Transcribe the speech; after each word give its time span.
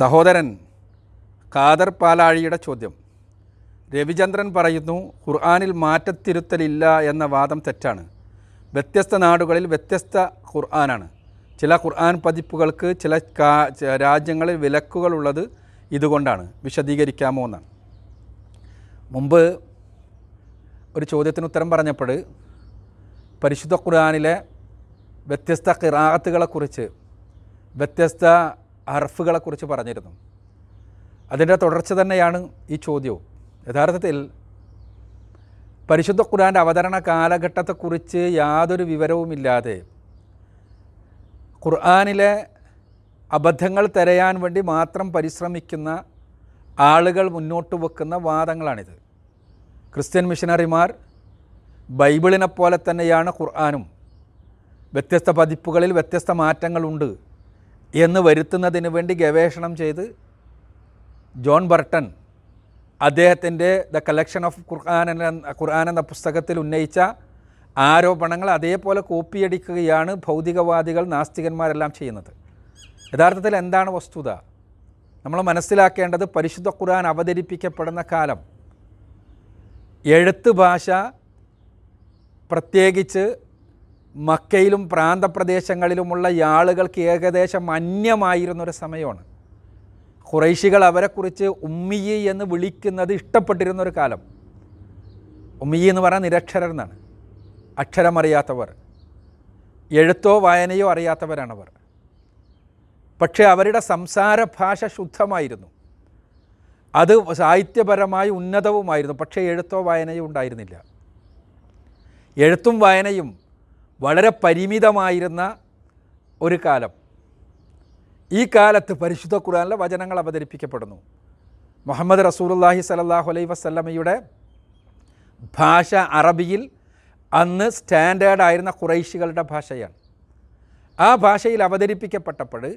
സഹോദരൻ 0.00 0.58
ഖാദർ 1.54 1.88
പാലാഴിയുടെ 2.00 2.58
ചോദ്യം. 2.66 2.92
രവിചന്ദ്രൻ 3.94 4.54
പറയുന്നു 4.54 4.96
ഖുർആാനിൽ 5.26 5.72
മാറ്റത്തിരുത്തലില്ല 5.84 7.00
എന്ന 7.10 7.24
വാദം 7.24 7.62
തെറ്റാണ്. 7.66 8.02
വ്യത്യസ്ത 8.74 9.16
നാടുകളിൽ 9.16 9.66
വ്യത്യസ്ത 9.66 10.18
ഖുർആനാണ്. 10.54 11.08
ചില 11.60 11.76
ഖുർആൻ 11.76 12.14
പതിപ്പുകൾക്ക് 12.26 12.94
ചില 13.02 13.18
രാജ്യങ്ങളിൽ 13.96 14.56
വിലക്കുകളുള്ളത് 14.56 15.42
ഇതുകൊണ്ടാണ്. 15.92 16.44
വിശദീകരിക്കാമോ 16.64 17.44
എന്നാണ്. 17.44 17.66
മുമ്പ് 19.14 19.42
ഒരു 20.96 21.04
ചോദ്യത്തിന് 21.04 21.46
ഉത്തരം 21.46 21.70
പറഞ്ഞപ്പോൾ 21.70 22.10
പരിശുദ്ധ 23.44 23.74
ഖുർആാനിലെ 23.74 24.34
വ്യത്യസ്ത 25.26 25.72
കിറാത്തുകളെക്കുറിച്ച് 25.72 26.88
വ്യത്യസ്ത 27.76 28.26
ഹർഫുകളെക്കുറിച്ച് 28.90 29.66
പറഞ്ഞിരുന്നു. 29.66 30.12
അതിന്റെ 31.32 31.56
തുടർച്ച 31.56 31.92
തന്നെയാണ് 31.92 32.48
ഈ 32.70 32.76
ചോദ്യവും. 32.76 33.22
യഥാർത്ഥത്തിൽ 33.68 34.30
പരിശുദ്ധ 35.90 36.20
ഖുർആന്റെ 36.20 36.60
അവതരണ 36.60 36.98
കാലഘട്ടത്തെക്കുറിച്ച് 36.98 38.22
യാതൊരു 38.32 38.82
വിവരവുമില്ലാതെ 38.82 39.82
ഖുർആാനിലെ 41.66 42.46
അബദ്ധങ്ങൾ 43.32 43.86
തിരയാൻ 43.86 44.40
വേണ്ടി 44.40 44.60
മാത്രം 44.60 45.12
പരിശ്രമിക്കുന്ന 45.12 46.04
ആളുകൾ 46.80 47.28
മുന്നോട്ട് 47.30 47.74
വെക്കുന്ന 47.74 48.16
വാദങ്ങളാണിത്. 48.16 48.94
ക്രിസ്ത്യൻ 49.94 50.28
മിഷനറിമാർ 50.28 50.94
ബൈബിളിനെ 51.90 52.46
പോലെ 52.46 52.78
തന്നെയാണ് 52.90 53.30
ഖുർആാനും. 53.30 53.90
വ്യത്യസ്ത 54.92 55.30
പതിപ്പുകളിൽ 55.30 55.92
വ്യത്യസ്ത 55.92 56.30
മാറ്റങ്ങളുണ്ട്. 56.32 57.29
എന്ന് 57.94 58.20
വരുത്തുന്നതിന് 58.20 58.88
വേണ്ടി 58.88 59.14
ഗവേഷണം 59.14 59.76
ചെയ്ത് 59.76 60.16
ജോൺ 61.36 61.68
ബർട്ടൺ 61.68 62.14
അദ്ദേഹത്തിന്റെ 63.02 63.84
ദ 63.92 63.98
കളക്ഷൻ 63.98 64.46
ഓഫ് 64.46 64.60
ഖുർആൻ 64.60 65.10
എന്ന 65.10 65.50
ഖുർആൻ 65.50 65.88
എന്ന 65.88 66.00
പുസ്തകത്തിൽ 66.00 66.58
ഉന്നയിച്ച 66.58 67.00
ആരോപണങ്ങൾ 67.78 68.50
അതേപോലെ 68.50 69.00
കോപ്പിയടിക്കുകയാണ് 69.00 70.14
ഭൗതികവാദികൾ 70.14 71.06
നാസ്തികന്മാരെല്ലാം 71.06 71.92
ചെയ്യുന്നത്. 71.92 72.32
യഥാർത്ഥത്തിൽ 73.14 73.56
എന്താണ് 73.56 73.90
വസ്തുത? 73.90 74.30
നമ്മൾ 75.24 75.40
മനസ്സിലാക്കേണ്ടത് 75.42 76.24
പരിശുദ്ധ 76.24 76.68
ഖുർആൻ 76.68 77.06
അവതരിപ്പിക്കപ്പെടുന്ന 77.06 78.04
കാലം. 78.12 78.40
എഴുത്ത് 80.06 80.50
ഭാഷ 80.50 80.90
പ്രത്യേകിച്ച് 82.50 83.36
മക്കയിലും 84.16 84.88
പ്രാന്തപ്രദേശങ്ങളിലുമുള്ള 84.88 86.42
ആളുകൾക്ക് 86.42 87.00
ഏകദേശം 87.00 87.70
അന്യമായിരുന്നൊരു 87.70 88.70
സമയമാണ്. 88.70 89.24
ഖുറൈശികൾ 90.34 90.84
അവരെക്കുറിച്ച് 90.84 91.44
ഉമ്മിയി 91.44 92.22
എന്ന് 92.22 92.44
വിളിക്കുന്നത് 92.44 93.12
ഇഷ്ടപ്പെട്ടിരുന്നൊരു 93.12 93.90
കാലം. 93.90 94.20
ഉമ്മിയി 95.62 95.86
എന്ന് 95.86 96.00
പറഞ്ഞാൽ 96.00 96.20
നിരക്ഷരർ 96.20 96.70
എന്നാണ്. 96.70 96.98
അക്ഷരമറിയാത്തവർ. 97.78 98.74
എഴുത്തോ 99.92 100.38
വായനയോ 100.38 100.92
അറിയാത്തവരാണവർ. 100.92 101.70
പക്ഷേ 103.20 103.44
അവരുടെ 103.44 103.80
സംസാര 103.80 104.44
ഭാഷ 104.44 104.84
ശുദ്ധമായിരുന്നു. 104.84 105.66
അത് 106.94 107.32
സാഹിത്യപരമായി 107.32 108.30
ഉന്നതവുമായിരുന്നു. 108.30 109.14
പക്ഷേ 109.14 109.40
എഴുത്തോ 109.40 109.82
വായനയോ 109.82 110.26
ഉണ്ടായിരുന്നില്ല. 110.26 110.84
എഴുത്തും 112.36 112.78
വായനയും 112.78 113.39
വളരെ 114.02 114.32
പരിമിതമായിരുന്ന 114.44 115.56
ഒരു 116.42 116.58
കാലം. 116.64 116.90
ഈ 118.32 118.48
കാലത്ത് 118.54 118.92
പരിശുദ്ധ 118.92 119.36
ഖുർആനിലെ 119.36 119.76
വചനങ്ങൾ 119.76 120.18
അവതരിപ്പിക്കപ്പെടുന്നു. 120.18 121.02
മുഹമ്മദ് 121.86 122.24
റസൂലുള്ളാഹി 122.24 122.80
സ്വല്ലല്ലാഹു 122.80 123.30
അലൈ 123.30 123.44
വസല്ലമയുടെ 123.44 124.22
ഭാഷ 125.58 125.94
അറബിയിൽ 125.94 126.70
അന്ന് 127.32 127.70
സ്റ്റാൻഡേർഡ് 127.70 128.42
ആയിരുന്ന 128.42 128.70
ഖുറൈശികളുടെ 128.70 129.42
ഭാഷയാണ്. 129.42 129.96
ആ 131.00 131.14
ഭാഷയിൽ 131.14 131.62
അവതരിപ്പിക്കപ്പെട്ടപ്പോൾ 131.62 132.74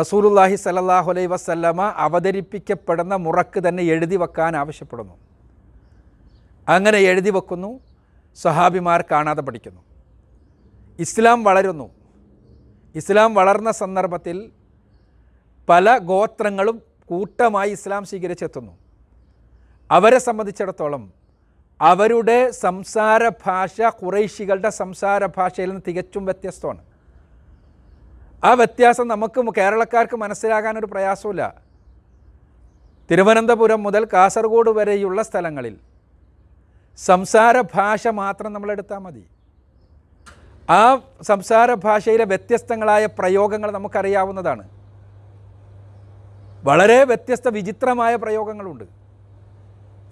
റസൂലുള്ളാഹി 0.00 0.56
സലല്ലാഹു 0.56 1.10
അലൈ 1.10 1.26
വസല്ലമ 1.26 1.82
അവതരിപ്പിക്കപ്പെടുന്ന 1.82 3.16
മുറക്ക് 3.16 3.68
തന്നെ 3.68 3.82
എഴുതി 3.82 4.16
വെക്കാൻ 4.16 4.56
ആവശ്യപ്പെടുന്നു. 4.56 5.14
അങ്ങനെ 6.68 6.98
എഴുതി 6.98 7.30
വെക്കുന്നു 7.30 7.80
സഹാബിമാർ 8.36 9.04
കാണാതെ 9.10 9.42
പഠിക്കുന്നു. 9.42 9.85
ഇസ്ലാം 10.98 11.44
വളരുന്നു. 11.44 11.90
ഇസ്ലാം 12.94 13.34
വളർന്ന 13.34 13.70
സന്ദർഭത്തിൽ 13.70 14.52
പല 15.68 15.98
ഗോത്രങ്ങളും 15.98 16.82
കൂട്ടമായി 17.06 17.70
ഇസ്ലാം 17.70 18.04
സ്വീകരിച്ചെത്തുന്നു. 18.04 18.78
അവരെ 19.90 20.18
സംബന്ധിച്ചിടത്തോളം 20.18 21.12
അവരുടെ 21.80 22.50
സംസാര 22.50 23.28
ഭാഷ 23.28 23.80
കുറേശികളുടെ 23.80 24.70
സംസാര 24.70 25.26
ഭാഷയിൽ 25.26 25.68
നിന്ന് 25.68 25.82
തികച്ചും 25.88 26.24
വ്യത്യസ്തമാണ്. 26.24 26.84
ആ 28.44 28.52
വ്യത്യാസം 28.52 29.08
നമുക്ക് 29.08 29.54
കേരളക്കാർക്ക് 29.56 30.16
മനസ്സിലാകാനൊരു 30.16 30.86
പ്രയാസമില്ല 30.86 31.62
തിരുവനന്തപുരം 33.10 33.82
മുതൽ 33.82 34.08
കാസർഗോഡ് 34.12 34.70
വരെയുള്ള 34.70 35.22
സ്ഥലങ്ങളിൽ 35.22 35.78
സംസാര 36.96 37.60
ഭാഷ 37.60 38.08
മാത്രം 38.08 38.52
നമ്മളെടുത്താൽ 38.52 38.98
മതി. 38.98 39.24
ആ 40.70 41.00
സംസാര 41.22 41.74
ഭാഷയിലെ 41.74 42.24
വ്യത്യസ്തങ്ങളായ 42.24 43.06
പ്രയോഗങ്ങൾ 43.06 43.70
നമുക്കറിയാവുന്നതാണ്. 43.70 44.64
വളരെ 46.64 47.04
വ്യത്യസ്ത 47.04 47.48
വിചിത്രമായ 47.48 48.16
പ്രയോഗങ്ങളുണ്ട്. 48.16 48.84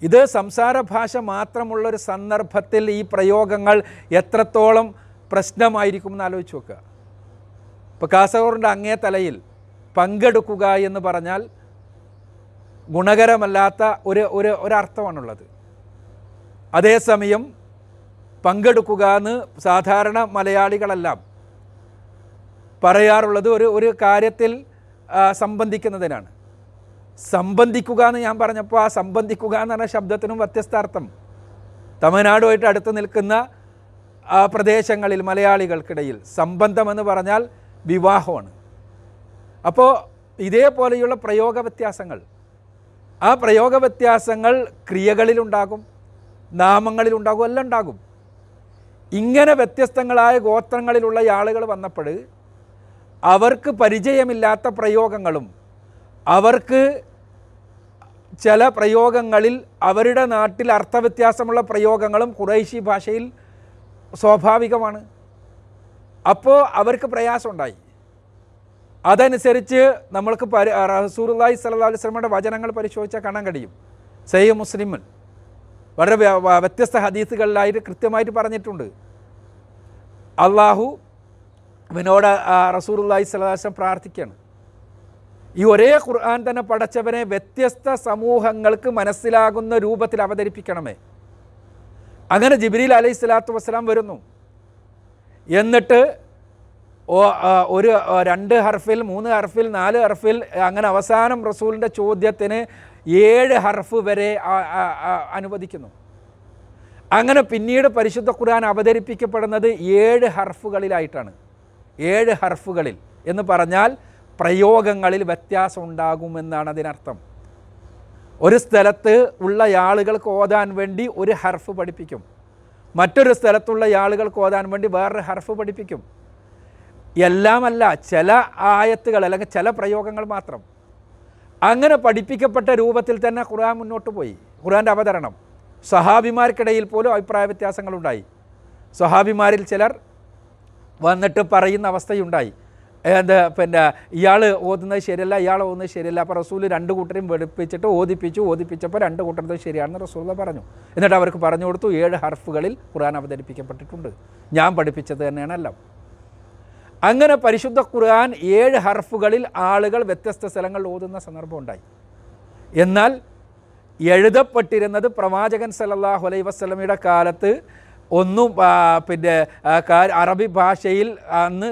ഇത് 0.03 0.25
സംസാര 0.25 0.81
ഭാഷ 0.81 1.17
മാത്രമുള്ളൊരു 1.17 1.97
സന്ദർഭത്തിൽ 1.97 2.91
ഈ 2.91 3.01
പ്രയോഗങ്ങൾ 3.13 3.83
എത്രത്തോളം 4.11 4.95
പ്രശ്നമായിരിക്കും 5.31 6.11
എന്ന് 6.11 6.23
ആലോചിച്ച് 6.23 6.55
നോക്കുക. 6.55 6.77
ഇപ്പോൾ 7.93 8.09
കാസർഗോഡിന്റെ 8.13 8.67
അങ്ങേ 8.67 8.95
തലയിൽ 8.95 9.41
പങ്കെടുക്കുക 9.97 10.65
എന്ന് 10.67 10.99
പറഞ്ഞാൽ 10.99 11.49
ഗുണകരമല്ലാത്ത 12.89 13.95
ഒരു 14.05 14.19
ഒരു 14.19 14.47
ഒരർത്ഥമാണുള്ളത്. 14.47 15.45
അതേസമയം 16.73 17.64
പങ്കെടുക്കുക 18.45 19.03
എന്ന് 19.19 19.33
സാധാരണ 19.67 20.17
മലയാളികളെല്ലാം 20.37 21.19
പറയാറുള്ളത് 22.83 23.49
ഒരു 23.57 23.67
ഒരു 23.77 23.89
കാര്യത്തിൽ 24.03 24.51
സംബന്ധിക്കുന്നതിനാണ്. 25.41 26.29
സംബന്ധിക്കുക 27.19 28.01
എന്ന് 28.09 28.19
ഞാൻ 28.27 28.35
പറഞ്ഞപ്പോൾ 28.41 28.79
ആ 28.85 28.87
സംബന്ധിക്കുക 28.99 29.53
എന്ന് 29.63 29.73
പറഞ്ഞ 29.73 29.87
ശബ്ദത്തിനും 29.95 30.37
വ്യത്യസ്ത 30.41 30.75
അർത്ഥം 30.81 31.05
തമിഴ്നാടുമായിട്ട് 32.03 32.67
അടുത്ത് 32.71 32.91
നിൽക്കുന്ന 32.97 33.33
പ്രദേശങ്ങളിൽ 34.53 35.21
മലയാളികൾക്കിടയിൽ 35.29 36.15
സംബന്ധം 36.37 36.87
എന്ന് 36.91 37.03
പറഞ്ഞാൽ 37.09 37.41
വിവാഹമാണ്. 37.85 38.49
അപ്പോൾ 39.69 39.91
ഇതേപോലെയുള്ള 40.47 41.15
പ്രയോഗ 41.25 41.57
വ്യത്യാസങ്ങൾ 41.65 42.19
ആ 43.21 43.29
പ്രയോഗ 43.43 43.75
വ്യത്യാസങ്ങൾ 43.83 44.53
ക്രിയകളിലുണ്ടാകും 44.89 45.81
നാമങ്ങളിലുണ്ടാകും 46.51 47.45
എല്ലാം 47.49 47.63
ഉണ്ടാകും. 47.65 47.97
ഇങ്ങനെ 49.21 49.53
വ്യത്യസ്തങ്ങളായ 49.59 50.35
ഗോത്രങ്ങളിലുള്ള 50.47 51.19
ആളുകൾ 51.39 51.63
വന്നപ്പോൾ 51.65 52.07
അവർക്ക് 53.23 53.69
പരിചയമില്ലാത്ത 53.81 54.67
പ്രയോഗങ്ങളും 54.79 55.45
അവർക്ക് 56.27 56.81
ചില 58.43 58.67
പ്രയോഗങ്ങളിൽ 58.77 59.55
അവരുടെ 59.89 60.23
നാട്ടിൽ 60.35 60.67
അർത്ഥവ്യത്യാസമുള്ള 60.77 61.61
പ്രയോഗങ്ങളും 61.61 62.29
കുറേശി 62.39 62.79
ഭാഷയിൽ 62.89 63.25
സ്വാഭാവികമാണ്. 64.21 64.99
അപ്പോൾ 66.25 66.59
അവർക്ക് 66.81 67.07
പ്രയാസമുണ്ടായി. 67.13 67.75
അതനുസരിച്ച് 69.05 69.81
നമ്മൾക്ക് 70.11 70.45
പരി 70.53 70.71
റസൂർലായി 70.93 71.55
സല്ലല്ലാഹു 71.63 71.91
അലൈഹി 71.91 72.01
വസല്ലമയുടെ 72.01 72.29
വചനങ്ങൾ 72.35 72.69
പരിശോധിച്ചാൽ 72.77 73.21
കാണാൻ 73.25 73.43
കഴിയും. 73.45 73.71
സയ്യ 74.31 74.51
മുസ്ലിമൻ. 74.61 75.01
വളരെ 75.97 76.15
വ്യത്യസ്ത 76.63 76.97
ഹദീസുകളിലായിട്ട് 77.05 77.81
കൃത്യമായിട്ട് 77.87 78.31
പറഞ്ഞിട്ടുണ്ട്. 78.37 78.87
അള്ളാഹു 80.43 80.85
അവനോട് 81.91 82.31
റസൂറുല്ലാഹി 82.77 83.25
സ്വലാശം 83.31 83.73
പ്രാർത്ഥിക്കുകയാണ് 83.79 84.35
ഈ 85.55 85.63
ഒരേ 85.73 85.91
ഖുർആൻ 86.05 86.39
തന്നെ 86.47 86.63
പടച്ചവനെ 86.69 87.21
വ്യത്യസ്ത 87.31 87.93
സമൂഹങ്ങൾക്ക് 88.07 88.89
മനസ്സിലാകുന്ന 88.99 89.77
രൂപത്തിൽ 89.85 90.19
അവതരിപ്പിക്കണമേ. 90.25 90.95
അങ്ങനെ 92.35 92.55
ജിബ്രീൽ 92.63 92.91
അലൈഹി 92.99 93.17
സ്വലാത്തു 93.19 93.51
വസ്സലാം 93.57 93.85
വരുന്നു. 93.91 94.17
എന്നിട്ട് 95.47 96.01
ഒരു 97.75 97.89
രണ്ട് 98.29 98.55
ഹർഫിൽ 98.65 98.99
മൂന്ന് 99.11 99.29
ഹർഫിൽ 99.37 99.67
നാല് 99.79 99.97
ഹർഫിൽ 100.05 100.37
അങ്ങനെ 100.67 100.87
അവസാനം 100.93 101.39
റസൂലിന്റെ 101.49 101.89
ചോദ്യത്തിന് 101.99 102.59
ഏഴ് 103.25 103.55
ഹർഫ് 103.65 103.99
വരെ 104.07 104.29
അനുവദിക്കുന്നു. 105.37 105.89
അങ്ങനെ 107.13 107.41
പിന്നീട് 107.41 107.87
പരിശുദ്ധ 107.87 108.29
ഖുർആൻ 108.29 108.65
അവതരിപ്പിക്കപ്പെടുന്നത് 108.65 109.67
ഏഴ് 109.67 110.25
ഹർഫുകളിലായിട്ടാണ്. 110.25 111.33
ഏഴ് 111.99 112.35
ഹർഫുകളിൽ 112.43 112.97
എന്ന് 113.27 113.43
പറഞ്ഞാൽ 113.43 113.97
പ്രയോഗങ്ങളിൽ 114.39 115.23
വ്യത്യാസം 115.23 115.83
ഉണ്ടാകുമെന്നാണ് 115.83 116.69
അതിനർത്ഥം. 116.69 117.19
ഒരു 118.41 118.57
സ്ഥലത്ത് 118.57 119.31
ഉള്ള 119.41 119.63
ആളുകൾക്ക് 119.63 120.29
ഓതാൻ 120.29 120.75
വേണ്ടി 120.75 121.09
ഒരു 121.17 121.31
ഹർഫ് 121.31 121.71
പഠിപ്പിക്കും. 121.71 122.23
മറ്റൊരു 122.95 123.33
സ്ഥലത്തുള്ള 123.33 123.85
ആളുകൾക്ക് 123.85 124.39
ഓതാൻ 124.39 124.69
വേണ്ടി 124.69 124.87
വേറൊരു 124.87 125.19
ഹർഫ് 125.19 125.51
പഠിപ്പിക്കും. 125.51 126.03
എല്ലാമല്ല 127.23 127.93
ചില 127.93 128.43
ആയത്തുകൾ 128.57 129.25
അല്ലെങ്കിൽ 129.25 129.47
ചില 129.47 129.69
പ്രയോഗങ്ങൾ 129.69 130.25
മാത്രം. 130.25 130.61
അങ്ങനെ 131.63 131.95
പഠിപ്പിക്കപ്പെട്ട 131.95 132.69
രൂപത്തിൽ 132.69 133.27
തന്നെ 133.27 133.41
ഖുർആൻ 133.41 133.77
മുന്നോട്ട് 133.77 134.09
പോയി. 134.09 134.37
ഖുർആന്റെ 134.65 134.91
അവതരണം. 134.91 135.44
സഹാബിമാർക്കിടയിൽ 135.93 136.85
പോലും 136.93 137.11
അഭിപ്രായ 137.15 137.45
വ്യത്യാസങ്ങളുണ്ടായി. 137.51 138.21
സഹാബിമാരിൽ 139.01 139.63
ചിലർ 139.71 139.91
വന്നിട്ട് 141.05 141.41
പറയുന്ന 141.53 141.85
അവസ്ഥയുണ്ടായി. 141.93 142.51
എന്ത് 143.05 143.37
പിന്നെ 143.57 143.81
ഇയാൾ 144.19 144.41
ഓതുന്നത് 144.69 145.01
ശരിയല്ല 145.07 145.35
ഇയാൾ 145.43 145.59
ഓതുന്നത് 145.65 145.89
ശരിയല്ല. 145.95 146.19
അപ്പോൾ 146.25 146.37
റസൂൽ 146.41 146.61
രണ്ട് 146.75 146.91
കൂട്ടരെയും 146.97 147.27
വെളുപ്പിച്ചിട്ട് 147.33 147.87
ഓതിപ്പിച്ചു 147.97 148.41
ഓതിപ്പിച്ചപ്പോൾ 148.51 149.01
രണ്ട് 149.07 149.21
കൂട്ടരത് 149.25 149.57
ശരിയാണെന്ന് 149.65 149.99
റസൂൽ 150.05 150.31
പറഞ്ഞു. 150.39 150.63
എന്നിട്ട് 150.95 151.17
അവർക്ക് 151.19 151.41
പറഞ്ഞു 151.45 151.65
കൊടുത്തു 151.69 151.89
ഏഴ് 151.99 152.17
ഹർഫുകളിൽ 152.23 152.73
ഖുർആൻ 152.93 153.17
അവതരിപ്പിക്കപ്പെട്ടിട്ടുണ്ട്. 153.21 154.09
ഞാൻ 154.59 154.69
പഠിപ്പിച്ചത് 154.79 155.21
തന്നെയാണ് 155.27 155.55
എല്ലാം 155.59 155.75
അങ്ങനെ 157.03 157.35
പരിശുദ്ധ 157.45 157.79
ഖുർആൻ 157.93 158.29
ഏഴ് 158.57 158.77
ഹർഫുകളിൽ 158.85 159.45
ആളുകൾ 159.71 160.01
വ്യത്യസ്ത 160.11 160.45
സ്ഥലങ്ങളിൽ 160.53 160.87
ഓതുന്ന 160.95 161.17
സന്ദർഭം 161.27 161.57
ഉണ്ടായി. 161.61 161.83
എന്നാൽ 162.85 163.11
എഴുതപ്പെട്ടിരുന്നത് 163.99 165.07
പ്രവാചകൻ 165.17 165.71
സലല്ലാഹു 165.71 166.25
അലൈ 166.27 166.41
വസല്ലമയുടെ 166.41 166.97
കാലത്ത് 167.05 167.61
ഒന്നും 168.11 168.49
പിന്നെ 169.07 169.35
അറബി 170.21 170.45
ഭാഷയിൽ 170.45 171.17
അന്ന് 171.43 171.69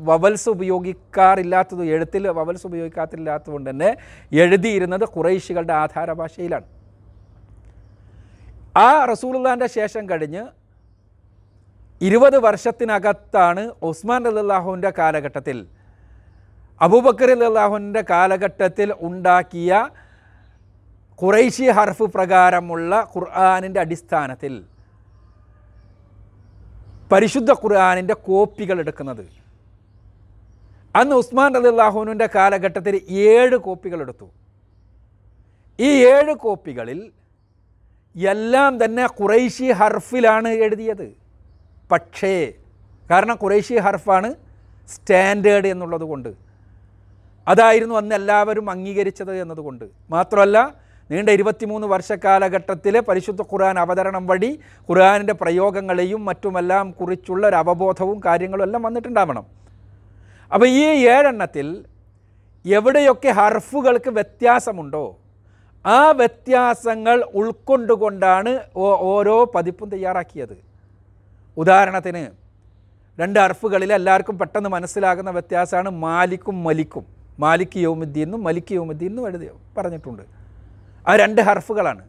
വവൽസ് 0.00 0.48
ഉപയോഗിക്കാറില്ലാത്തത് 0.48 1.84
എഴുത്തിൽ 1.84 2.28
വവൽസ് 2.28 2.66
ഉപയോഗിക്കാത്തില്ലാത്തതുകൊണ്ട് 2.66 3.70
തന്നെ 3.70 3.96
എഴുതിയിരുന്നത് 4.32 5.04
കുറേശികളുടെ 5.04 5.72
ആധാര 5.72 6.12
ഭാഷയിലാണ്. 6.12 6.66
ആ 8.76 9.04
റസൂലുള്ളാന്റെ 9.04 9.66
ശേഷം 9.66 10.08
കഴിഞ്ഞ് 10.08 10.42
ഇരുപത് 12.00 12.38
വർഷത്തിനകത്താണ് 12.38 13.70
ഉസ്മാൻ 13.82 14.24
റലാഹുവിന്റെ 14.24 14.92
കാലഘട്ടത്തിൽ 14.98 15.66
അബൂബക്കർ 16.80 17.30
റലാഹുവിന്റെ 17.38 18.04
കാലഘട്ടത്തിൽ 18.10 18.92
ഉണ്ടാക്കിയ 19.02 19.72
ഖുറൈശി 21.22 21.66
ഹർഫ് 21.70 22.02
പ്രകാരമുള്ള 22.02 23.10
ഖുർആാനിന്റെ 23.16 23.80
അടിസ്ഥാനത്തിൽ 23.80 24.64
പരിശുദ്ധ 27.12 27.52
ഖുർആാനിന്റെ 27.52 28.14
കോപ്പികൾ 28.14 28.80
എടുക്കുന്നത്. 28.80 29.24
അന്ന് 30.96 31.16
ഉസ്മാൻ 31.16 31.54
റലാഹുവിന്റെ 31.54 32.28
കാലഘട്ടത്തിൽ 32.34 32.94
ഏഴ് 33.10 33.56
കോപ്പികൾ 33.56 34.00
എടുത്തു. 34.00 34.30
ഈ 35.80 35.90
ഏഴ് 36.04 36.34
കോപ്പികളിൽ 36.34 37.12
എല്ലാം 38.16 38.84
തന്നെ 38.84 39.06
ഖുറൈശി 39.06 39.72
ഹർഫിലാണ് 39.72 40.48
എഴുതിയത്. 40.48 41.14
പക്ഷേ 41.92 42.52
കാരണം 43.10 43.38
ഖുറൈശി 43.42 43.74
ഹർഫാണ് 43.74 44.34
സ്റ്റാൻഡേർഡ് 44.88 45.66
എന്നുള്ളത് 45.66 46.02
കൊണ്ട് 46.02 46.28
അതായിരുന്നു 47.48 47.94
അന്ന് 47.94 48.14
എല്ലാവരും 48.14 48.70
അംഗീകരിച്ചത് 48.70 49.40
എന്നതുകൊണ്ട്. 49.42 49.84
മാത്രമല്ല 50.10 50.89
നീണ്ട 51.10 51.28
ഇരുപത്തിമൂന്ന് 51.36 51.86
വർഷക്കാലഘട്ടത്തിൽ 51.92 52.94
പരിശുദ്ധ 53.08 53.42
ഖുർആൻ 53.52 53.76
അവതരണം 53.84 54.24
വഴി 54.30 54.50
ഖുർആാനിന്റെ 54.88 55.34
പ്രയോഗങ്ങളെയും 55.40 56.20
മറ്റുമെല്ലാം 56.28 56.86
കുറിച്ചുള്ള 56.98 57.42
ഒരു 57.50 57.56
അവബോധവും 57.62 58.18
കാര്യങ്ങളും 58.26 58.64
എല്ലാം 58.66 58.82
വന്നിട്ടുണ്ടാവണം. 58.86 59.44
അപ്പോൾ 60.54 60.68
ഈ 60.82 60.84
ഏഴെണ്ണത്തിൽ 61.14 61.66
എവിടെയൊക്കെ 62.64 63.30
ഹർഫുകൾക്ക് 63.40 64.10
വ്യത്യാസമുണ്ടോ 64.18 65.04
ആ 65.84 66.00
വ്യത്യാസങ്ങൾ 66.20 67.18
ഉൾക്കൊണ്ടുകൊണ്ടാണ് 67.40 68.50
ഓരോ 69.12 69.36
പതിപ്പും 69.54 69.88
തയ്യാറാക്കിയത്. 69.92 70.56
ഉദാഹരണത്തിന് 71.56 72.24
രണ്ട് 73.20 73.38
അർഫുകളിൽ 73.46 73.90
എല്ലാവർക്കും 73.98 74.36
പെട്ടെന്ന് 74.40 74.70
മനസ്സിലാകുന്ന 74.74 75.30
വ്യത്യാസമാണ് 75.36 75.90
മാലിക്കും 76.04 76.56
മലിക്കും. 76.66 77.04
മാലിക് 77.44 77.78
യോമുദ്ദീനും 77.86 78.40
മലിക് 78.46 78.72
യോമുദ്ദീനും 78.78 79.24
എഴുതി 79.28 79.48
പറഞ്ഞിട്ടുണ്ട്. 79.78 80.22
ആ 81.08 81.16
രണ്ട് 81.16 81.40
ഹർഫുകളാണ്. 81.48 82.02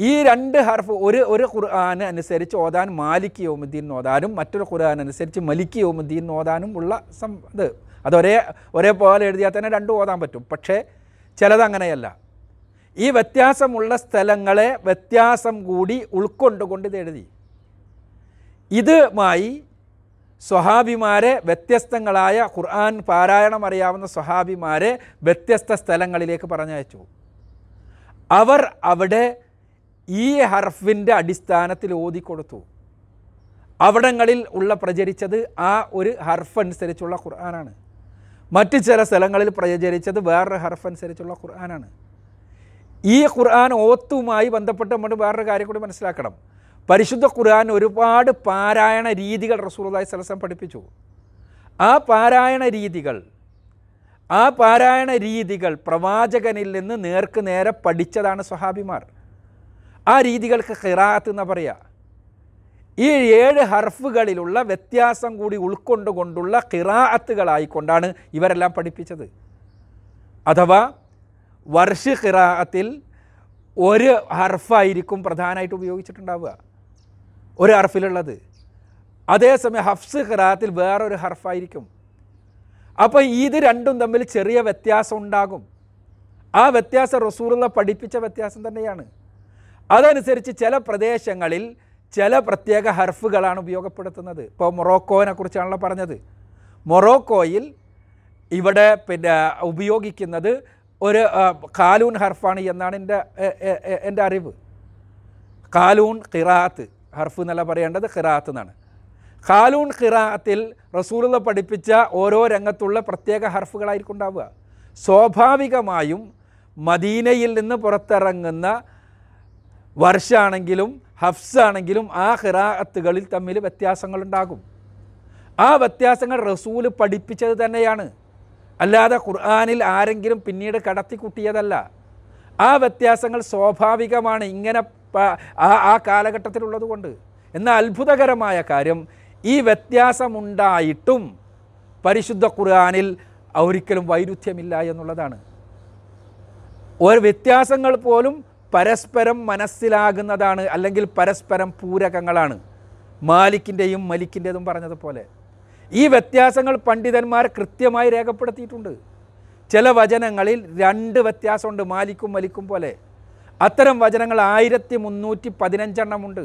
ഈ 0.00 0.22
രണ്ട് 0.22 0.58
ഹർഫ് 0.58 0.94
ഒരു 1.06 1.20
ഒരു 1.34 1.46
ഖുർആൻ 1.54 2.02
അനുസരിച്ച് 2.04 2.56
ഓതാൻ 2.56 2.88
മാലിക് 3.00 3.40
യോമുദ്ദീൻ 3.48 3.92
ഓതാനും 3.92 4.34
മറ്റൊരു 4.34 4.64
ഖുർആൻ 4.72 5.00
അനുസരിച്ച് 5.00 5.40
മലിക് 5.40 5.78
യോമുദ്ദീൻ 5.84 6.30
ഓതാനും 6.30 6.72
ഉള്ള 6.78 6.92
സം 7.20 7.32
ഇത്. 7.54 7.68
അതൊരേ 8.06 8.34
ഒരേപോലെ 8.74 9.24
എഴുതിയാൽ 9.26 9.52
തന്നെ 9.58 9.70
രണ്ടും 9.76 9.94
ഓതാൻ 10.00 10.20
പറ്റും. 10.20 10.42
പക്ഷേ 10.52 10.76
ചിലതങ്ങനെയല്ല 11.38 12.06
ഈ 12.98 13.10
വ്യത്യാസമുള്ള 13.10 13.96
സ്ഥലങ്ങളെ 13.96 14.68
വ്യത്യാസം 14.84 15.64
കൂടി 15.64 15.96
ഉൾക്കൊണ്ടുകൊണ്ട് 16.12 16.88
ഇത് 16.88 16.96
എഴുതി. 16.96 17.24
ഇതുമായി 18.70 19.50
സ്വഹാബിമാരെ 20.42 21.40
വ്യത്യസ്തങ്ങളായ 21.44 22.48
ഖുർആൻ 22.56 22.94
പാരായണം 23.08 23.66
അറിയാവുന്ന 23.66 24.06
സ്വഹാബിമാരെ 24.06 24.98
വ്യത്യസ്ത 25.22 25.74
സ്ഥലങ്ങളിലേക്ക് 25.74 26.46
പറഞ്ഞയച്ചു. 26.46 27.00
അവർ 28.30 28.74
അവിടെ 28.84 29.36
ഈ 30.08 30.40
ഹർഫിന്റെ 30.40 31.12
അടിസ്ഥാനത്തിൽ 31.12 31.92
ഓതിക്കൊടുത്തു. 31.92 32.62
അവിടങ്ങളിൽ 33.80 34.46
ഉള്ള 34.50 34.74
പ്രചരിച്ചത് 34.74 35.50
ആ 35.58 35.90
ഒരു 35.92 36.16
ഹർഫ് 36.22 36.58
അനുസരിച്ചുള്ള 36.58 37.16
ഖുർആനാണ്. 37.16 37.74
മറ്റ് 38.52 38.78
ചില 38.78 39.02
സ്ഥലങ്ങളിൽ 39.02 39.48
പ്രചരിച്ചത് 39.48 40.20
വേറൊരു 40.20 40.54
ഹർഫ് 40.54 40.86
അനുസരിച്ചുള്ള 40.86 41.32
ഖുർആനാണ്. 41.32 41.90
ഈ 43.04 43.26
ഖുർആൻ 43.26 43.72
ഓത്തുമായി 43.72 44.48
ബന്ധപ്പെട്ട് 44.48 44.94
നമ്മൾ 44.94 45.14
വേറൊരു 45.14 45.46
കാര്യം 45.46 45.66
കൂടി 45.66 45.78
മനസ്സിലാക്കണം. 45.78 46.34
പരിശുദ്ധ 46.90 47.26
ഖുർആൻ 47.26 47.72
ഒരുപാട് 47.72 48.30
പാരായണ 48.30 49.12
രീതികൾ 49.12 49.64
റസൂലുള്ളാഹി 49.64 50.04
സലസം 50.04 50.40
പഠിപ്പിച്ചു. 50.40 50.82
ആ 51.80 51.96
പാരായണ 51.96 52.68
രീതികൾ 52.68 53.22
ആ 54.30 54.48
പാരായണ 54.48 55.16
രീതികൾ 55.16 55.74
പ്രവാചകനിൽ 55.86 56.72
നിന്ന് 56.72 57.04
നേർക്ക് 57.04 57.46
നേരെ 57.46 57.70
പഠിച്ചതാണ് 57.84 58.42
സ്വഹാബിമാർ. 58.42 59.02
ആ 60.08 60.20
രീതികൾക്ക് 60.20 60.74
ഖിറാത്ത് 60.84 61.30
എന്ന് 61.30 61.42
പറയുക 61.42 61.76
ഈ 62.98 63.08
ഏഴ് 63.40 63.62
ഹർഫുകളിലുള്ള 63.62 64.62
വ്യത്യാസം 64.62 65.36
കൂടി 65.36 65.56
ഉൾക്കൊണ്ടുകൊണ്ടുള്ള 65.56 66.58
ഖിറാഅത്തുകളായിക്കൊണ്ടാണ് 66.74 68.14
ഇവരെല്ലാം 68.34 68.72
പഠിപ്പിച്ചത്. 68.72 69.26
അഥവാ 70.46 70.92
വർഷ 71.66 72.08
ഖിറാഅത്തിൽ 72.24 73.02
ഒരു 73.76 74.12
ഹർഫായിരിക്കും 74.32 75.22
പ്രധാനമായിട്ട് 75.22 75.74
ഉപയോഗിച്ചിട്ടുണ്ടാവുക. 75.74 76.58
ഒരു 77.60 77.72
ഹർഫിലുള്ളത്. 77.72 78.36
അതേസമയം 79.28 79.84
ഹഫ്സ് 79.84 80.16
ഖിറാഅത്തിൽ 80.16 80.70
വേറൊരു 80.70 81.14
ഹർഫായിരിക്കും. 81.14 81.95
അപ്പോൾ 83.04 83.22
ഇത് 83.44 83.56
രണ്ടും 83.68 83.96
തമ്മിൽ 84.02 84.22
ചെറിയ 84.36 84.58
വ്യത്യാസം 84.68 85.16
ഉണ്ടാകും. 85.22 85.62
ആ 86.54 86.64
വ്യത്യാസം 86.76 87.18
റസൂറുള്ള 87.28 87.66
പഠിപ്പിച്ച 87.76 88.16
വ്യത്യാസം 88.24 88.60
തന്നെയാണ്. 88.66 89.04
അതനുസരിച്ച് 89.96 90.52
ചില 90.62 90.76
പ്രദേശങ്ങളിൽ 90.86 91.64
ചില 92.16 92.38
പ്രത്യേക 92.46 92.86
ഹർഫുകളാണ് 92.98 93.58
ഉപയോഗപ്പെടുത്തുന്നത്. 93.64 94.42
ഇപ്പോൾ 94.52 94.70
മൊറോക്കോനെ 94.78 95.32
കുറിച്ചാണല്ലോ 95.38 95.78
പറഞ്ഞത്. 95.84 96.16
മൊറോക്കോയിൽ 96.86 97.64
ഇവിടെ 98.52 98.88
പിന്നെ 99.08 99.34
ഉപയോഗിക്കുന്നത് 99.70 100.52
ഒരു 101.06 101.22
കാലൂൺ 101.78 102.14
ഹർഫാണ് 102.22 102.60
എന്നാണ് 102.72 102.94
എന്റെ 103.00 103.18
എന്റെ 104.08 104.22
അറിവ്. 104.28 104.52
കാലൂൺ 105.76 106.16
ഖിറാത്ത് 106.34 106.84
ഹർഫ് 107.18 107.40
എന്നല്ല 107.44 107.62
പറയേണ്ടത് 107.70 108.06
ഖിറാത്ത് 108.16 108.50
എന്നാണ്. 108.52 108.72
ഖാലൂൺ 109.50 109.88
ഖിറാത്തിൽ 110.02 110.74
റസൂലുള്ള 110.98 111.38
പഠിപ്പിച്ച 111.38 111.92
ഓരോ 112.20 112.46
രംഗത്തുള്ള 112.46 113.00
പ്രത്യേക 113.00 113.46
ഹർഫുകളായിരിക്കും 113.46 114.12
ഉണ്ടാവുക. 114.12 114.50
സ്വാഭാവികമായും 115.04 116.32
മദീനയിൽ 116.78 117.50
നിന്ന് 117.58 117.74
പുറത്തിറങ്ങുന്ന 117.74 118.82
വർഷാണെങ്കിലും 119.98 121.02
ഹഫ്സ് 121.22 121.58
ആണെങ്കിലും 121.58 122.08
ആ 122.12 122.36
ഖിറാഅത്തുകളിൽ 122.44 123.26
തമ്മിൽ 123.34 123.58
വ്യത്യാസങ്ങളുണ്ടാകും. 123.58 124.60
ആ 125.58 125.76
വ്യത്യാസങ്ങൾ 125.76 126.38
റസൂൽ 126.52 126.88
പഠിപ്പിച്ചത് 126.88 127.64
തന്നെയാണ്. 127.64 128.06
അല്ലാതെ 128.80 129.16
ഖുർആാനിൽ 129.16 129.84
ആരെങ്കിലും 129.84 130.42
പിന്നീട് 130.46 130.76
കടത്തി 130.76 130.88
കടത്തിക്കുട്ടിയതല്ല. 130.88 131.90
ആ 132.60 132.76
വ്യത്യാസങ്ങൾ 132.76 133.40
സ്വാഭാവികമാണ് 133.40 134.44
ഇങ്ങനെ 134.44 134.82
ആ 135.60 135.98
കാലഘട്ടത്തിലുള്ളത് 136.06 136.82
കൊണ്ട്. 136.82 137.10
എന്നാൽ 137.54 137.84
അത്ഭുതകരമായ 137.84 138.62
കാര്യം 138.70 138.98
ഈ 139.52 139.54
വ്യത്യാസമുണ്ടായിട്ടും 139.68 141.22
പരിശുദ്ധ 142.04 142.44
ഖുർആാനിൽ 142.56 143.08
ഒരിക്കലും 143.64 144.04
വൈരുദ്ധ്യമില്ല 144.10 144.74
എന്നുള്ളതാണ്. 144.90 145.36
ഒരു 147.08 147.20
വ്യത്യാസങ്ങൾ 147.26 147.92
പോലും 148.06 148.34
പരസ്പരം 148.74 149.38
മനസ്സിലാകുന്നതാണ് 149.50 150.62
അല്ലെങ്കിൽ 150.74 151.04
പരസ്പരം 151.18 151.70
പൂരകങ്ങളാണ്. 151.80 152.56
മാലിക്കിന്റെയും 153.30 154.02
മലിക്കിന്റെതും 154.10 154.62
പറഞ്ഞതുപോലെ. 154.68 155.24
ഈ 155.92 156.04
വ്യത്യാസങ്ങൾ 156.14 156.74
പണ്ഡിതന്മാർ 156.88 157.44
കൃത്യമായി 157.56 158.08
രേഖപ്പെടുത്തിയിട്ടുണ്ട്. 158.16 158.92
ചില 159.72 159.88
വചനങ്ങളിൽ 159.98 160.58
രണ്ട് 160.82 161.18
വ്യത്യാസമുണ്ട് 161.26 161.82
മാലിക്കും 161.92 162.30
മലിക്കും 162.36 162.64
പോലെ. 162.70 162.92
അത്തരം 163.60 163.96
വചനങ്ങൾ 164.04 164.38
ആയിരത്തി 164.54 164.96
മുന്നൂറ്റി 165.04 165.50
പതിനഞ്ചെണ്ണമുണ്ട് 165.60 166.44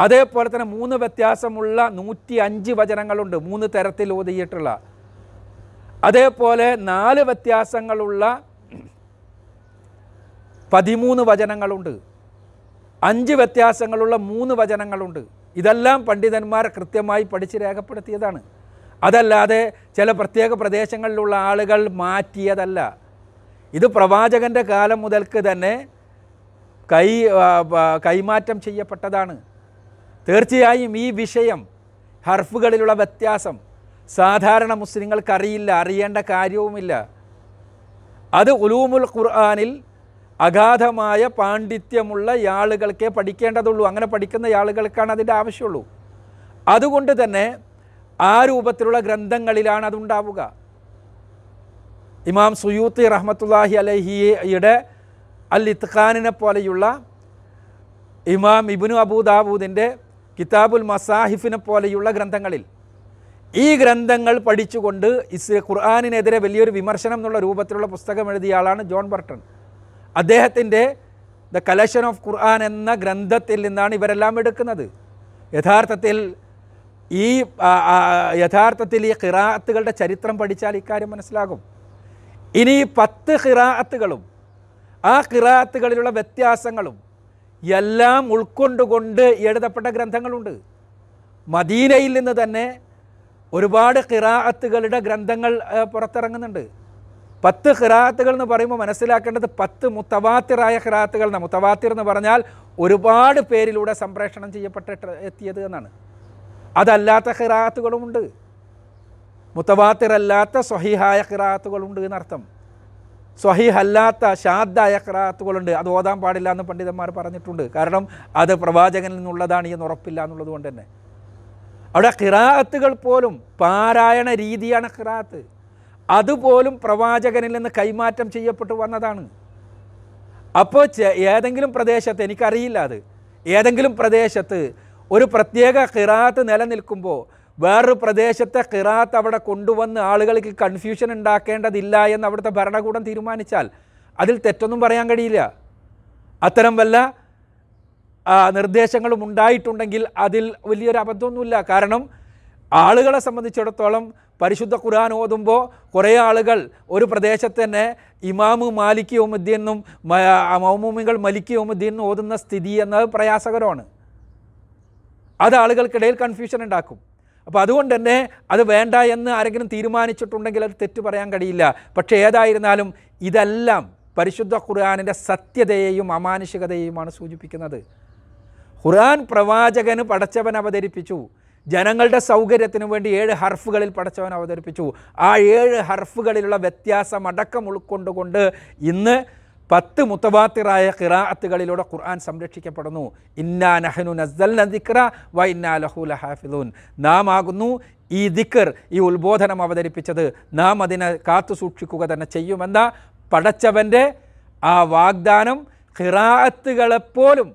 അതേപോലെ 0.00 0.48
തന്നെ 0.48 0.64
മൂന്ന് 0.64 0.96
വ്യത്യാസമുള്ള 0.96 1.88
നൂറ്റി 1.88 2.34
അഞ്ച് 2.34 2.72
വചനങ്ങളുണ്ട് 2.72 3.36
മൂന്ന് 3.36 3.66
തരത്തിൽ 3.74 4.12
ഓതിയിട്ടുള്ള. 4.12 4.82
അതേപോലെ 6.04 6.76
നാല് 6.76 7.20
വ്യത്യാസങ്ങളുള്ള 7.20 8.42
പതിമൂന്ന് 10.72 11.22
വചനങ്ങളുണ്ട്. 11.22 11.98
അഞ്ച് 13.02 13.32
വ്യത്യാസങ്ങളുള്ള 13.32 14.16
മൂന്ന് 14.16 14.54
വചനങ്ങളുണ്ട്. 14.54 15.20
ഇതെല്ലാം 15.56 16.06
പണ്ഡിതന്മാർ 16.06 16.68
കൃത്യമായി 16.68 17.22
പഠിച്ച് 17.22 17.58
രേഖപ്പെടുത്തിയതാണ്. 17.58 18.40
അതല്ലാതെ 19.02 19.72
ചില 19.96 20.10
പ്രത്യേക 20.10 20.52
പ്രദേശങ്ങളിലുള്ള 20.52 21.36
ആളുകൾ 21.36 21.88
മാറ്റിയതല്ല. 21.88 22.98
ഇത് 23.74 23.86
പ്രവാചകന്റെ 23.86 24.62
കാലം 24.62 25.02
മുതൽക്ക് 25.02 25.52
തന്നെ 25.52 25.86
കൈ 26.92 27.08
കൈമാറ്റം 28.06 28.60
ചെയ്യപ്പെട്ടതാണ്. 28.60 29.47
തീർച്ചയായും 30.28 30.96
ഈ 30.98 31.10
വിഷയം 31.10 31.60
ഹർഫുകളിലുള്ള 32.26 32.92
വ്യത്യാസം 32.92 33.56
സാധാരണ 34.08 34.72
മുസ്ലിങ്ങൾക്ക് 34.72 35.32
അറിയില്ല 35.32 35.72
അറിയേണ്ട 35.72 36.18
കാര്യവുമില്ല. 36.30 36.92
അത് 38.34 38.50
ഉലൂമുൽ 38.64 39.06
ഖുർആാനിൽ 39.14 39.70
അഗാധമായ 40.40 41.26
പാണ്ഡിത്യമുള്ള 41.26 42.30
ആളുകൾക്കേ 42.30 43.08
പഠിക്കേണ്ടതുള്ളൂ. 43.08 43.86
അങ്ങനെ 43.86 44.06
പഠിക്കുന്ന 44.06 44.46
ആളുകൾക്കാണ് 44.46 45.12
അതിന്റെ 45.12 45.32
ആവശ്യമുള്ളൂ. 45.32 45.82
അതുകൊണ്ട് 46.68 47.12
തന്നെ 47.24 47.56
ആ 48.20 48.44
രൂപത്തിലുള്ള 48.44 49.00
ഗ്രന്ഥങ്ങളിലാണ് 49.00 49.86
അതുണ്ടാവുക. 49.86 50.40
ഇമാം 52.26 52.54
സുയൂത്തി 52.62 53.08
റഹ്മത്തുല്ലാഹി 53.08 53.74
അലഹിയുടെ 53.74 54.74
അൽ 55.52 55.68
ഇത്ഖാനിനെ 55.68 56.30
പോലെയുള്ള 56.30 56.84
ഇമാം 58.26 58.70
ഇബിനു 58.72 58.94
അബൂദാബൂദിന്റെ 58.94 59.86
കിതാബുൽ 60.38 60.84
മസാഹിഫിനെ 60.92 61.58
പോലെയുള്ള 61.58 62.10
ഗ്രന്ഥങ്ങളിൽ. 62.10 62.62
ഈ 63.54 63.76
ഗ്രന്ഥങ്ങൾ 63.76 64.38
പഠിച്ചുകൊണ്ട് 64.46 65.06
ഇസ് 65.36 65.52
ഖുർആാനിനെതിരെ 65.68 66.38
വലിയൊരു 66.44 66.72
വിമർശനം 66.78 67.18
എന്നുള്ള 67.18 67.38
രൂപത്തിലുള്ള 67.38 67.86
പുസ്തകം 67.86 68.30
എഴുതിയ 68.30 68.54
ആളാണ് 68.54 68.82
ജോൺ 68.82 69.06
ബർട്ടൺ. 69.12 69.38
അദ്ദേഹത്തിന്റെ 70.16 70.82
ദ 71.52 71.58
കലക്ഷൻ 71.68 72.04
ഓഫ് 72.06 72.20
ഖുർആൻ 72.26 72.64
എന്ന 72.64 72.94
ഗ്രന്ഥത്തിൽ 72.94 73.58
നിന്നാണ് 73.66 73.94
ഇവരെല്ലാം 73.94 74.38
എടുക്കുന്നത്. 74.38 74.84
യഥാർത്ഥത്തിൽ 75.54 76.16
ഈ 77.10 77.28
യഥാർത്ഥത്തിൽ 78.44 79.02
ഈ 79.06 79.12
ഖിറാത്തുകളുടെ 79.24 79.90
ചരിത്രം 79.90 80.38
പഠിച്ചാൽ 80.38 80.74
ഇക്കാര്യം 80.76 81.10
മനസ്സിലാകും. 81.10 81.60
ഇനി 82.60 82.76
പത്ത് 82.98 83.34
ഖിറാത്തുകളും 83.44 84.22
ആ 85.04 85.14
ഖിറാത്തുകളിലുള്ള 85.32 86.10
വ്യത്യാസങ്ങളും 86.10 87.07
എല്ലാം 87.62 88.22
ഉൾക്കൊണ്ടുകൊണ്ട് 88.34 89.24
എഴുതപ്പെട്ട 89.48 89.86
ഗ്രന്ഥങ്ങളുണ്ട്. 89.96 90.52
മദീനയിൽ 91.48 92.12
നിന്ന് 92.18 92.34
തന്നെ 92.42 92.66
ഒരുപാട് 93.52 94.00
ഖിറാഅത്തുകളുടെ 94.10 94.98
ഗ്രന്ഥങ്ങൾ 95.06 95.52
പുറത്തിറങ്ങുന്നുണ്ട്. 95.92 96.62
പത്ത് 97.44 97.70
ഖിറാഅത്തുകൾ 97.80 98.32
എന്ന് 98.36 98.46
പറയുമ്പോൾ 98.52 98.78
മനസ്സിലാക്കേണ്ടത് 98.82 99.48
പത്ത് 99.60 99.86
മുത്തവാത്തിറായ 99.96 100.74
ഖിറാഅത്തുകൾ 100.84 101.26
എന്നാണ് 101.28 101.44
മുത്തവാത്തിർ 101.46 101.90
എന്ന് 101.94 102.06
പറഞ്ഞാൽ 102.10 102.40
ഒരുപാട് 102.84 103.40
പേരിലൂടെ 103.50 103.92
സംപ്രേഷണം 104.02 104.48
ചെയ്യപ്പെട്ടിട്ട് 104.56 105.08
എത്തിയത് 105.28 105.60
എന്നാണ്. 105.68 105.88
അതല്ലാത്ത 106.80 107.28
ഖിറാഅത്തുകളുമുണ്ട്. 107.40 108.22
മുത്തവാത്തിറല്ലാത്ത 109.54 110.56
സ്വഹീഹായ 110.70 111.20
ഖിറാഅത്തുകളുണ്ട് 111.30 112.00
എന്നർത്ഥം. 112.06 112.42
സ്വഹീഹ് 113.42 113.76
അല്ലാത്ത 113.82 114.32
ഷാദ്ദായ 114.42 114.94
ഖിറാഅത്തുകളുണ്ട് 115.06 115.72
അത് 115.80 115.88
ഓതാൻ 115.96 116.16
പാടില്ല 116.22 116.48
എന്ന് 116.54 116.64
പണ്ഡിതന്മാർ 116.70 117.08
പറഞ്ഞിട്ടുണ്ട്. 117.18 117.64
കാരണം 117.76 118.02
അത് 118.42 118.52
പ്രവാചകനിൽ 118.62 119.16
നിന്നുള്ളതാണ് 119.18 119.68
എന്ന് 119.74 119.84
ഉറപ്പില്ല 119.88 120.18
എന്നുള്ളത് 120.26 120.50
കൊണ്ട് 120.54 120.66
തന്നെ. 120.68 120.84
അവിടെ 121.94 122.10
ഖിറാഅത്തുകൾ 122.22 122.92
പോലും 123.06 123.34
പാരായണ 123.62 124.28
രീതിയാണ് 124.44 124.88
ഖിറാഅത്ത്. 124.96 125.40
അതുപോലും 126.08 126.74
പ്രവാചകനിൽ 126.84 127.52
നിന്ന് 127.56 127.70
കൈമാറ്റം 127.78 128.28
ചെയ്യപ്പെട്ടു 128.34 128.74
വന്നതാണ്. 128.82 129.24
അപ്പോൾ 130.54 130.84
ഏതെങ്കിലും 131.32 131.70
പ്രദേശത്ത് 131.78 132.22
എനിക്കറിയില്ല 132.26 132.78
അത് 132.88 132.98
ഏതെങ്കിലും 133.46 133.92
പ്രദേശത്ത് 134.00 134.60
ഒരു 135.10 135.24
പ്രത്യേക 135.34 135.76
ഖിറാത്ത് 135.96 136.42
നിലനിൽക്കുമ്പോൾ 136.50 137.20
വേറൊരു 137.64 137.94
പ്രദേശത്തെ 138.02 138.60
ഖിറാത്ത് 138.72 139.16
അവിടെ 139.20 139.38
കൊണ്ടുവന്ന് 139.48 140.00
ആളുകൾക്ക് 140.10 140.52
കൺഫ്യൂഷൻ 140.62 141.08
ഉണ്ടാക്കേണ്ടതില്ല 141.12 141.94
എന്ന് 142.14 142.26
അവിടുത്തെ 142.28 142.52
ഭരണകൂടം 142.58 143.02
തീരുമാനിച്ചാൽ 143.08 143.66
അതിൽ 144.20 144.36
തെറ്റൊന്നും 144.44 144.80
പറയാൻ 144.84 145.06
കഴിയില്ല. 145.10 145.40
അത്തരം 146.42 146.74
വല്ല 146.76 146.96
നിർദ്ദേശങ്ങളും 148.56 149.20
ഉണ്ടായിട്ടുണ്ടെങ്കിൽ 149.24 150.02
അതിൽ 150.18 150.44
വലിയൊരു 150.66 150.98
അബദ്ധമൊന്നുമില്ല. 150.98 151.56
കാരണം 151.70 152.02
ആളുകളെ 152.72 153.20
സംബന്ധിച്ചിടത്തോളം 153.26 154.04
പരിശുദ്ധ 154.42 154.74
ഖുർആൻ 154.74 155.12
ഓതുമ്പോൾ 155.12 155.60
കുറേ 155.94 156.14
ആളുകൾ 156.28 156.58
ഒരു 156.90 157.04
പ്രദേശത്ത് 157.04 157.64
തന്നെ 157.64 157.84
ഇമാമ് 158.30 158.66
മാലിക് 158.80 159.14
യോമുദ്ദീൻ 159.14 159.54
എന്നും 159.54 159.78
മൗമൂമികൾ 160.64 161.16
മലിക് 161.26 161.52
യോമുദ്ദീൻ 161.58 161.92
എന്നും 161.92 162.04
ഓതുന്ന 162.10 162.36
സ്ഥിതി 162.36 162.74
എന്നത് 162.84 163.04
പ്രയാസകരമാണ്. 163.14 163.84
അത് 165.40 165.54
ആളുകൾക്കിടയിൽ 165.62 166.16
കൺഫ്യൂഷൻ 166.24 166.62
ഉണ്ടാക്കും. 166.66 166.98
അപ്പോൾ 167.48 167.60
അതുകൊണ്ട് 167.60 167.94
തന്നെ 167.94 168.28
അത് 168.50 168.62
വേണ്ട 168.62 168.94
എന്ന് 168.94 169.30
ആരെങ്കിലും 169.30 169.66
തീരുമാനിച്ചിട്ടുണ്ടെങ്കിൽ 169.66 170.64
അത് 170.64 170.70
തെറ്റ് 170.82 171.00
പറയാൻ 171.00 171.32
കഴിയില്ല. 171.32 171.74
പക്ഷേ 171.96 172.16
ഏതായിരുന്നാലും 172.16 172.94
ഇതെല്ലാം 173.20 173.92
പരിശുദ്ധ 174.18 174.54
ഖുർആാനിന്റെ 174.56 175.12
സത്യതയെയും 175.12 176.12
അമാനുഷികതയെയുമാണ് 176.12 177.10
സൂചിപ്പിക്കുന്നത്. 177.10 177.78
ഖുർആൻ 178.86 179.26
പ്രവാചകന് 179.30 180.02
പടച്ചവൻ 180.02 180.56
അവതരിപ്പിച്ചു. 180.56 181.28
ജനങ്ങളുടെ 181.66 182.18
സൗകര്യത്തിനു 182.18 182.84
വേണ്ടി 182.84 183.08
ഏഴ് 183.08 183.32
ഹർഫുകളിൽ 183.32 183.88
പടച്ചവൻ 183.88 184.34
അവതരിപ്പിച്ചു. 184.34 184.92
ആ 185.18 185.36
ഏഴ് 185.36 185.80
ഹർഫുകളിലുള്ള 185.80 186.56
വ്യത്യാസം 186.56 187.28
അടക്കം 187.28 187.68
ഉൾക്കൊണ്ടുകൊണ്ട് 187.68 188.52
ഇന്ന് 188.80 189.24
പത്ത് 189.72 190.02
മുത്തവാത്തിറായ 190.10 190.86
ഖിറാഅത്തുകളിലൂടെ 191.00 191.84
ഖുർആൻ 191.92 192.18
സംരക്ഷിക്കപ്പെടുന്നു. 192.26 193.04
ഇന്നാ 193.42 193.72
നഹനു 193.86 194.12
നസ്ദൽ 194.20 194.60
ദിക്റ 194.74 194.98
വ 195.36 195.44
ഇന്നാ 195.52 195.72
ലഹു 195.84 196.00
ലഹാഫിദൂൻ. 196.12 196.66
നാം 197.06 197.26
ആകുന്നു 197.36 197.68
ഈ 198.18 198.22
ദിക്കർ 198.38 198.68
ഈ 198.96 198.98
ഉത്ബോധനം 199.08 199.58
അവതരിപ്പിച്ചത്. 199.62 200.24
നാം 200.60 200.76
അതിനെ 200.82 201.08
കാത്തു 201.28 201.54
സൂക്ഷിക്കുക 201.62 202.02
തന്നെ 202.12 202.26
ചെയ്യുമെന്ന 202.36 202.78
പടച്ചവന്റെ 203.32 204.04
ആ 204.62 204.74
വാഗ്ദാനം 204.96 205.58
ഖിറാഅത്തുകളെപ്പോലും 205.96 207.48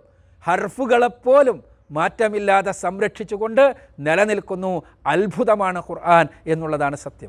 ഹർഫുകളെപ്പോലും 0.46 1.58
മാറ്റമില്ലാതെ 1.98 2.72
സംരക്ഷിച്ചുകൊണ്ട് 2.84 3.64
നിലനിൽക്കുന്നു. 4.06 4.72
അത്ഭുതമാണ് 5.12 5.80
ഖുർആൻ 5.90 6.26
എന്നുള്ളതാണ് 6.54 6.96
സത്യം. 6.96 7.22